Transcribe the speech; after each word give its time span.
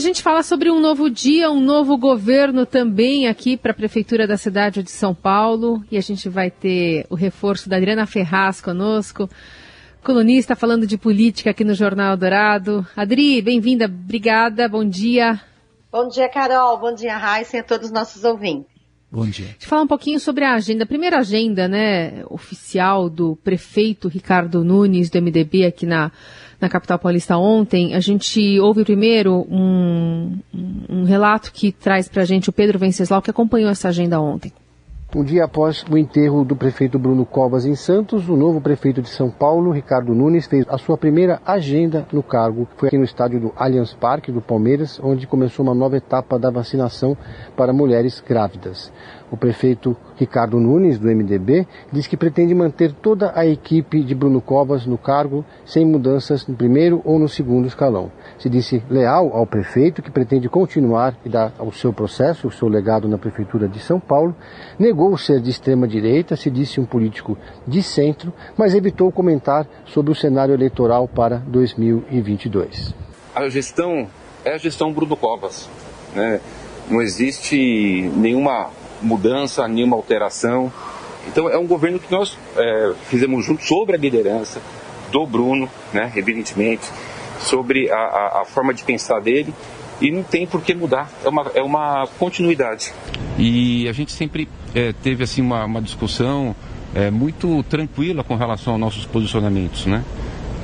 a 0.00 0.02
gente 0.02 0.22
fala 0.22 0.42
sobre 0.42 0.70
um 0.70 0.80
novo 0.80 1.10
dia, 1.10 1.50
um 1.50 1.60
novo 1.60 1.98
governo 1.98 2.64
também 2.64 3.28
aqui 3.28 3.54
para 3.54 3.72
a 3.72 3.74
Prefeitura 3.74 4.26
da 4.26 4.38
cidade 4.38 4.82
de 4.82 4.90
São 4.90 5.14
Paulo. 5.14 5.84
E 5.90 5.98
a 5.98 6.00
gente 6.00 6.26
vai 6.26 6.50
ter 6.50 7.04
o 7.10 7.14
reforço 7.14 7.68
da 7.68 7.76
Adriana 7.76 8.06
Ferraz 8.06 8.62
conosco, 8.62 9.28
colunista 10.02 10.56
falando 10.56 10.86
de 10.86 10.96
política 10.96 11.50
aqui 11.50 11.64
no 11.64 11.74
Jornal 11.74 12.16
Dourado. 12.16 12.86
Adri, 12.96 13.42
bem-vinda, 13.42 13.84
obrigada, 13.84 14.66
bom 14.70 14.86
dia. 14.86 15.38
Bom 15.92 16.08
dia, 16.08 16.30
Carol, 16.30 16.78
bom 16.78 16.94
dia, 16.94 17.18
Raíssa 17.18 17.58
e 17.58 17.60
a 17.60 17.62
todos 17.62 17.88
os 17.88 17.92
nossos 17.92 18.24
ouvintes. 18.24 18.69
Bom 19.12 19.26
dia. 19.26 19.46
Deixa 19.46 19.64
eu 19.64 19.68
falar 19.68 19.82
um 19.82 19.88
pouquinho 19.88 20.20
sobre 20.20 20.44
a 20.44 20.54
agenda. 20.54 20.84
A 20.84 20.86
primeira 20.86 21.18
agenda, 21.18 21.66
né, 21.66 22.24
oficial 22.30 23.10
do 23.10 23.34
prefeito 23.42 24.06
Ricardo 24.06 24.62
Nunes, 24.62 25.10
do 25.10 25.20
MDB, 25.20 25.66
aqui 25.66 25.84
na, 25.84 26.12
na 26.60 26.68
capital 26.68 26.96
paulista 26.96 27.36
ontem. 27.36 27.94
A 27.94 28.00
gente 28.00 28.60
ouve 28.60 28.84
primeiro 28.84 29.46
um, 29.50 30.38
um 30.88 31.04
relato 31.04 31.52
que 31.52 31.72
traz 31.72 32.08
para 32.08 32.22
a 32.22 32.24
gente 32.24 32.50
o 32.50 32.52
Pedro 32.52 32.78
Venceslau, 32.78 33.20
que 33.20 33.30
acompanhou 33.30 33.68
essa 33.68 33.88
agenda 33.88 34.20
ontem. 34.20 34.52
Um 35.12 35.24
dia 35.24 35.42
após 35.42 35.84
o 35.90 35.98
enterro 35.98 36.44
do 36.44 36.54
prefeito 36.54 36.96
Bruno 36.96 37.26
Covas 37.26 37.66
em 37.66 37.74
Santos, 37.74 38.28
o 38.28 38.36
novo 38.36 38.60
prefeito 38.60 39.02
de 39.02 39.08
São 39.08 39.28
Paulo, 39.28 39.72
Ricardo 39.72 40.14
Nunes, 40.14 40.46
fez 40.46 40.64
a 40.68 40.78
sua 40.78 40.96
primeira 40.96 41.42
agenda 41.44 42.06
no 42.12 42.22
cargo. 42.22 42.68
Foi 42.76 42.86
aqui 42.86 42.96
no 42.96 43.02
estádio 43.02 43.40
do 43.40 43.52
Allianz 43.56 43.92
Parque, 43.92 44.30
do 44.30 44.40
Palmeiras, 44.40 45.00
onde 45.02 45.26
começou 45.26 45.64
uma 45.64 45.74
nova 45.74 45.96
etapa 45.96 46.38
da 46.38 46.48
vacinação 46.48 47.16
para 47.56 47.72
mulheres 47.72 48.22
grávidas. 48.24 48.92
O 49.30 49.36
prefeito 49.36 49.96
Ricardo 50.16 50.58
Nunes, 50.58 50.98
do 50.98 51.06
MDB, 51.06 51.66
diz 51.92 52.06
que 52.06 52.16
pretende 52.16 52.54
manter 52.54 52.92
toda 52.92 53.32
a 53.34 53.46
equipe 53.46 54.02
de 54.02 54.14
Bruno 54.14 54.40
Covas 54.40 54.84
no 54.84 54.98
cargo, 54.98 55.44
sem 55.64 55.86
mudanças 55.86 56.46
no 56.46 56.56
primeiro 56.56 57.00
ou 57.04 57.18
no 57.18 57.28
segundo 57.28 57.66
escalão. 57.68 58.10
Se 58.38 58.48
disse 58.50 58.82
leal 58.90 59.30
ao 59.32 59.46
prefeito, 59.46 60.02
que 60.02 60.10
pretende 60.10 60.48
continuar 60.48 61.16
e 61.24 61.28
dar 61.28 61.52
o 61.60 61.70
seu 61.70 61.92
processo, 61.92 62.48
o 62.48 62.50
seu 62.50 62.68
legado 62.68 63.06
na 63.06 63.18
Prefeitura 63.18 63.68
de 63.68 63.78
São 63.78 64.00
Paulo. 64.00 64.34
Negou 64.78 65.16
ser 65.16 65.40
de 65.40 65.50
extrema-direita, 65.50 66.34
se 66.34 66.50
disse 66.50 66.80
um 66.80 66.84
político 66.84 67.38
de 67.66 67.82
centro, 67.82 68.32
mas 68.56 68.74
evitou 68.74 69.12
comentar 69.12 69.66
sobre 69.86 70.10
o 70.10 70.14
cenário 70.14 70.54
eleitoral 70.54 71.06
para 71.06 71.36
2022. 71.36 72.94
A 73.34 73.48
gestão 73.48 74.08
é 74.44 74.54
a 74.54 74.58
gestão 74.58 74.92
Bruno 74.92 75.16
Covas. 75.16 75.68
Né? 76.14 76.40
Não 76.90 77.00
existe 77.00 78.10
nenhuma 78.16 78.70
mudança, 79.02 79.66
nenhuma 79.68 79.96
alteração. 79.96 80.72
Então 81.26 81.48
é 81.48 81.58
um 81.58 81.66
governo 81.66 81.98
que 81.98 82.10
nós 82.10 82.36
é, 82.56 82.92
fizemos 83.08 83.44
junto 83.44 83.64
sobre 83.64 83.96
a 83.96 83.98
liderança 83.98 84.60
do 85.10 85.26
Bruno, 85.26 85.68
né, 85.92 86.12
evidentemente, 86.16 86.88
sobre 87.40 87.90
a, 87.90 87.96
a, 87.96 88.42
a, 88.42 88.44
forma 88.44 88.72
de 88.72 88.84
pensar 88.84 89.20
dele 89.20 89.52
e 90.00 90.10
não 90.10 90.22
tem 90.22 90.46
por 90.46 90.62
que 90.62 90.74
mudar, 90.74 91.10
é 91.24 91.28
uma, 91.28 91.50
é 91.54 91.62
uma 91.62 92.06
continuidade. 92.18 92.92
E 93.38 93.88
a 93.88 93.92
gente 93.92 94.12
sempre 94.12 94.48
é, 94.74 94.92
teve 95.02 95.24
assim 95.24 95.42
uma, 95.42 95.64
uma 95.64 95.82
discussão 95.82 96.54
é, 96.94 97.10
muito 97.10 97.62
tranquila 97.64 98.24
com 98.24 98.36
relação 98.36 98.74
aos 98.74 98.80
nossos 98.80 99.06
posicionamentos, 99.06 99.86
né? 99.86 100.04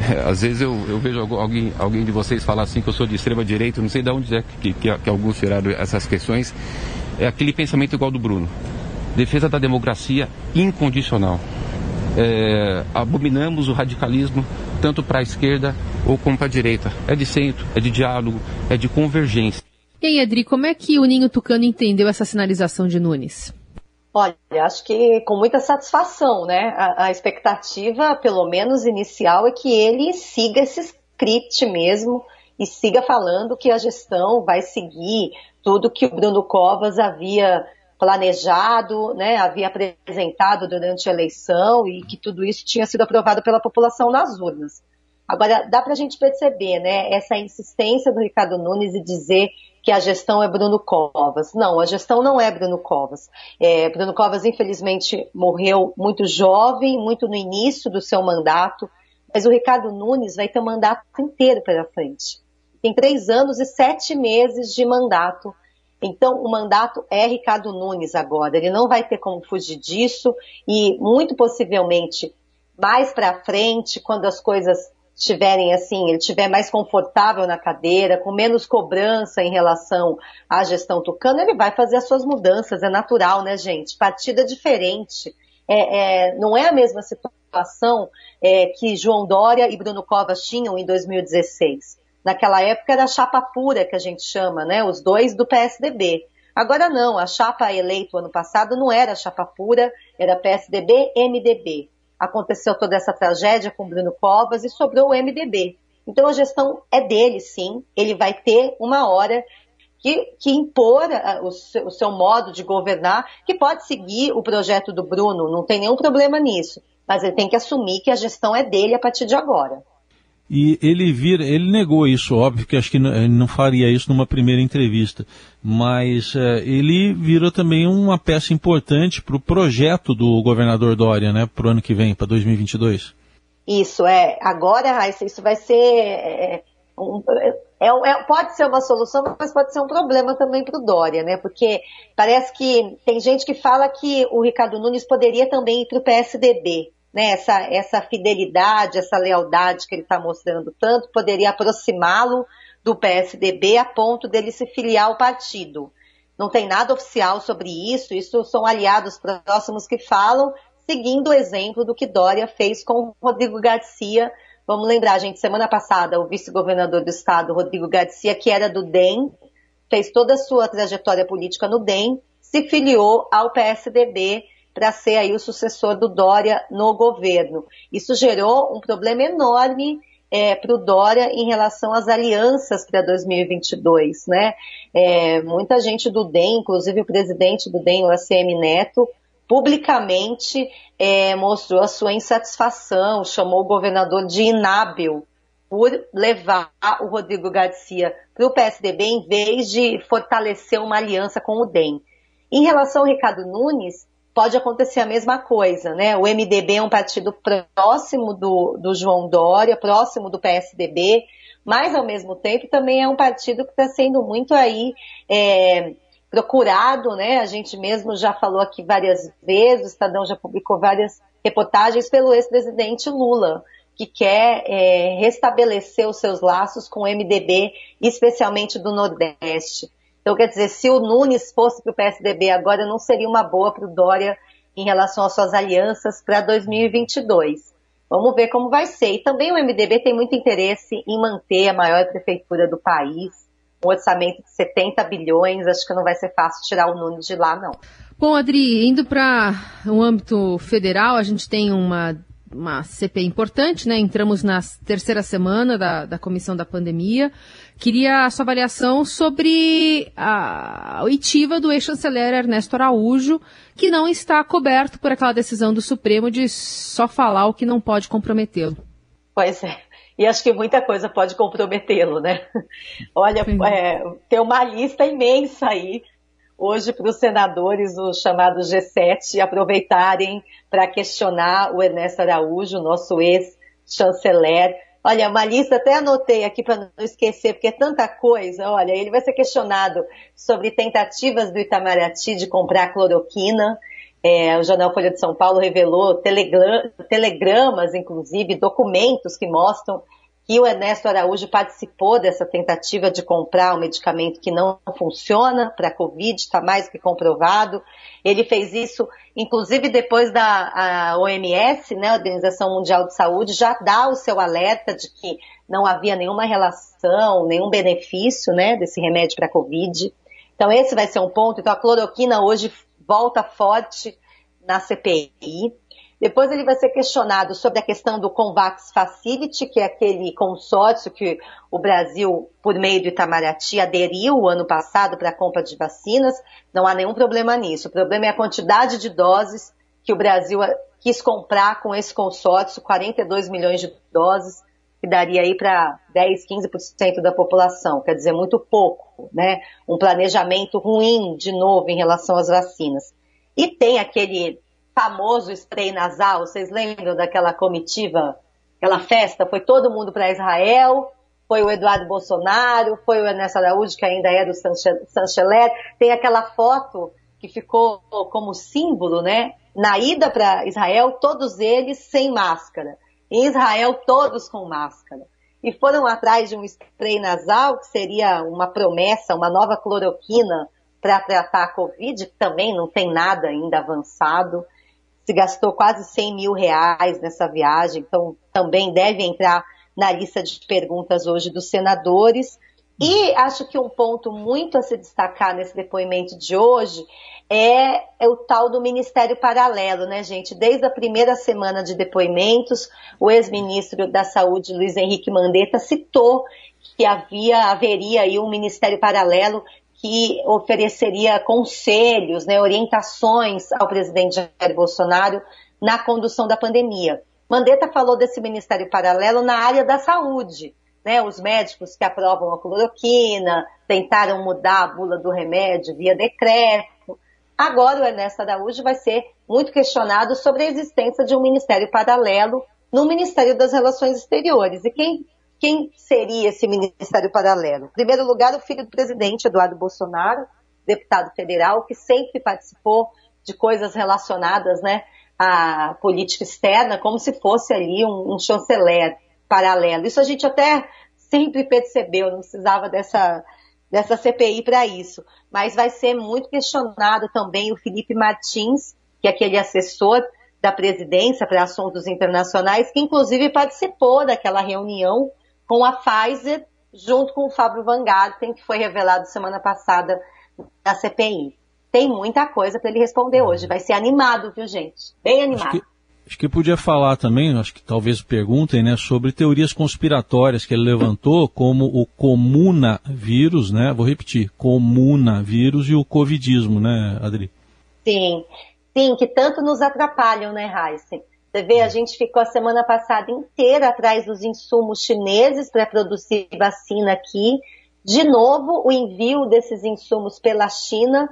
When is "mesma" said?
86.72-87.00, 205.06-205.38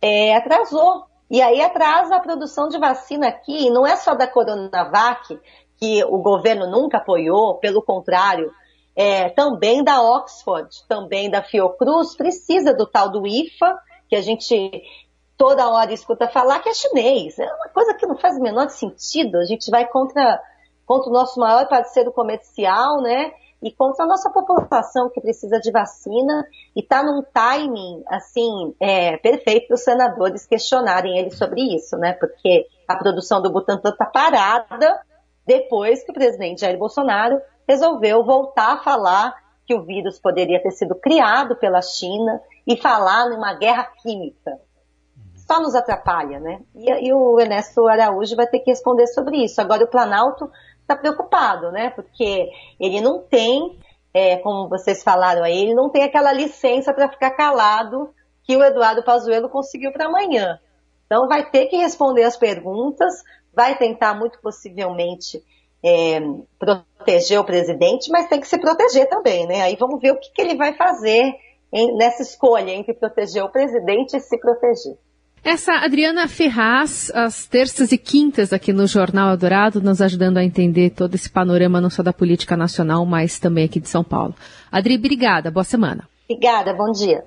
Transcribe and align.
é, 0.00 0.34
atrasou. 0.34 1.04
E 1.30 1.42
aí 1.42 1.60
atrasa 1.60 2.16
a 2.16 2.20
produção 2.20 2.68
de 2.70 2.78
vacina 2.78 3.28
aqui. 3.28 3.66
E 3.66 3.70
não 3.70 3.86
é 3.86 3.96
só 3.96 4.14
da 4.14 4.26
Coronavac, 4.26 5.38
que 5.78 6.02
o 6.04 6.22
governo 6.22 6.66
nunca 6.70 6.96
apoiou, 6.96 7.56
pelo 7.56 7.82
contrário, 7.82 8.50
é, 8.96 9.28
também 9.28 9.84
da 9.84 10.00
Oxford, 10.00 10.70
também 10.88 11.28
da 11.28 11.42
Fiocruz, 11.42 12.16
precisa 12.16 12.72
do 12.72 12.86
tal 12.86 13.10
do 13.10 13.26
IFA, 13.26 13.78
que 14.08 14.16
a 14.16 14.22
gente 14.22 14.82
toda 15.36 15.68
hora 15.68 15.92
escuta 15.92 16.28
falar 16.28 16.60
que 16.60 16.68
é 16.68 16.74
chinês. 16.74 17.38
É 17.38 17.44
uma 17.44 17.68
coisa 17.68 17.94
que 17.94 18.06
não 18.06 18.16
faz 18.16 18.36
o 18.36 18.42
menor 18.42 18.68
sentido. 18.70 19.36
A 19.38 19.44
gente 19.44 19.70
vai 19.70 19.86
contra, 19.86 20.40
contra 20.84 21.10
o 21.10 21.12
nosso 21.12 21.38
maior 21.38 21.68
parceiro 21.68 22.12
comercial, 22.12 23.00
né? 23.00 23.32
E 23.62 23.72
contra 23.72 24.04
a 24.04 24.08
nossa 24.08 24.30
população 24.30 25.08
que 25.10 25.20
precisa 25.20 25.58
de 25.58 25.70
vacina 25.70 26.46
e 26.74 26.80
está 26.80 27.02
num 27.02 27.22
timing, 27.22 28.02
assim, 28.08 28.74
é, 28.78 29.16
perfeito 29.16 29.68
para 29.68 29.74
os 29.74 29.82
senadores 29.82 30.46
questionarem 30.46 31.18
ele 31.18 31.30
sobre 31.30 31.62
isso, 31.74 31.96
né? 31.96 32.12
Porque 32.12 32.66
a 32.86 32.96
produção 32.96 33.40
do 33.40 33.50
Butantan 33.50 33.90
está 33.90 34.04
parada 34.04 35.00
depois 35.46 36.04
que 36.04 36.10
o 36.10 36.14
presidente 36.14 36.60
Jair 36.60 36.78
Bolsonaro 36.78 37.40
resolveu 37.66 38.24
voltar 38.24 38.74
a 38.74 38.82
falar 38.82 39.34
que 39.66 39.74
o 39.74 39.84
vírus 39.84 40.18
poderia 40.18 40.62
ter 40.62 40.70
sido 40.70 40.94
criado 40.94 41.56
pela 41.56 41.82
China 41.82 42.40
e 42.66 42.76
falar 42.76 43.28
numa 43.28 43.54
guerra 43.54 43.84
química. 44.02 44.60
Só 45.46 45.60
nos 45.60 45.74
atrapalha, 45.74 46.40
né? 46.40 46.60
E, 46.74 47.08
e 47.08 47.12
o 47.12 47.38
Ernesto 47.38 47.86
Araújo 47.86 48.34
vai 48.34 48.46
ter 48.46 48.60
que 48.60 48.70
responder 48.70 49.06
sobre 49.06 49.44
isso. 49.44 49.60
Agora 49.60 49.84
o 49.84 49.88
Planalto 49.88 50.50
está 50.80 50.96
preocupado, 50.96 51.70
né? 51.70 51.90
Porque 51.90 52.50
ele 52.80 53.00
não 53.00 53.20
tem, 53.20 53.78
é, 54.12 54.36
como 54.38 54.68
vocês 54.68 55.02
falaram 55.02 55.44
aí, 55.44 55.62
ele 55.62 55.74
não 55.74 55.88
tem 55.88 56.02
aquela 56.02 56.32
licença 56.32 56.92
para 56.92 57.08
ficar 57.08 57.30
calado 57.32 58.10
que 58.42 58.56
o 58.56 58.64
Eduardo 58.64 59.02
Pazuello 59.02 59.48
conseguiu 59.48 59.92
para 59.92 60.06
amanhã. 60.06 60.58
Então 61.06 61.28
vai 61.28 61.48
ter 61.48 61.66
que 61.66 61.76
responder 61.76 62.24
as 62.24 62.36
perguntas, 62.36 63.14
vai 63.54 63.76
tentar 63.76 64.14
muito 64.14 64.40
possivelmente 64.40 65.42
é, 65.84 66.20
proteger 66.58 67.38
o 67.38 67.44
presidente, 67.44 68.10
mas 68.10 68.28
tem 68.28 68.40
que 68.40 68.48
se 68.48 68.58
proteger 68.58 69.08
também, 69.08 69.46
né? 69.46 69.62
Aí 69.62 69.76
vamos 69.76 70.00
ver 70.00 70.12
o 70.12 70.18
que, 70.18 70.32
que 70.32 70.42
ele 70.42 70.56
vai 70.56 70.74
fazer 70.74 71.32
nessa 71.96 72.22
escolha 72.22 72.70
entre 72.70 72.94
proteger 72.94 73.44
o 73.44 73.50
presidente 73.50 74.16
e 74.16 74.20
se 74.20 74.38
proteger. 74.38 74.96
Essa 75.46 75.74
Adriana 75.74 76.26
Ferraz, 76.26 77.08
às 77.14 77.46
terças 77.46 77.92
e 77.92 77.96
quintas 77.96 78.52
aqui 78.52 78.72
no 78.72 78.84
Jornal 78.84 79.30
Eldorado, 79.30 79.80
nos 79.80 80.02
ajudando 80.02 80.38
a 80.38 80.44
entender 80.44 80.90
todo 80.90 81.14
esse 81.14 81.30
panorama 81.30 81.80
não 81.80 81.88
só 81.88 82.02
da 82.02 82.12
política 82.12 82.56
nacional, 82.56 83.06
mas 83.06 83.38
também 83.38 83.64
aqui 83.64 83.78
de 83.78 83.88
São 83.88 84.02
Paulo. 84.02 84.34
Adri, 84.72 84.96
obrigada, 84.96 85.48
boa 85.48 85.62
semana. 85.62 86.08
Obrigada, 86.28 86.74
bom 86.74 86.90
dia. 86.90 87.22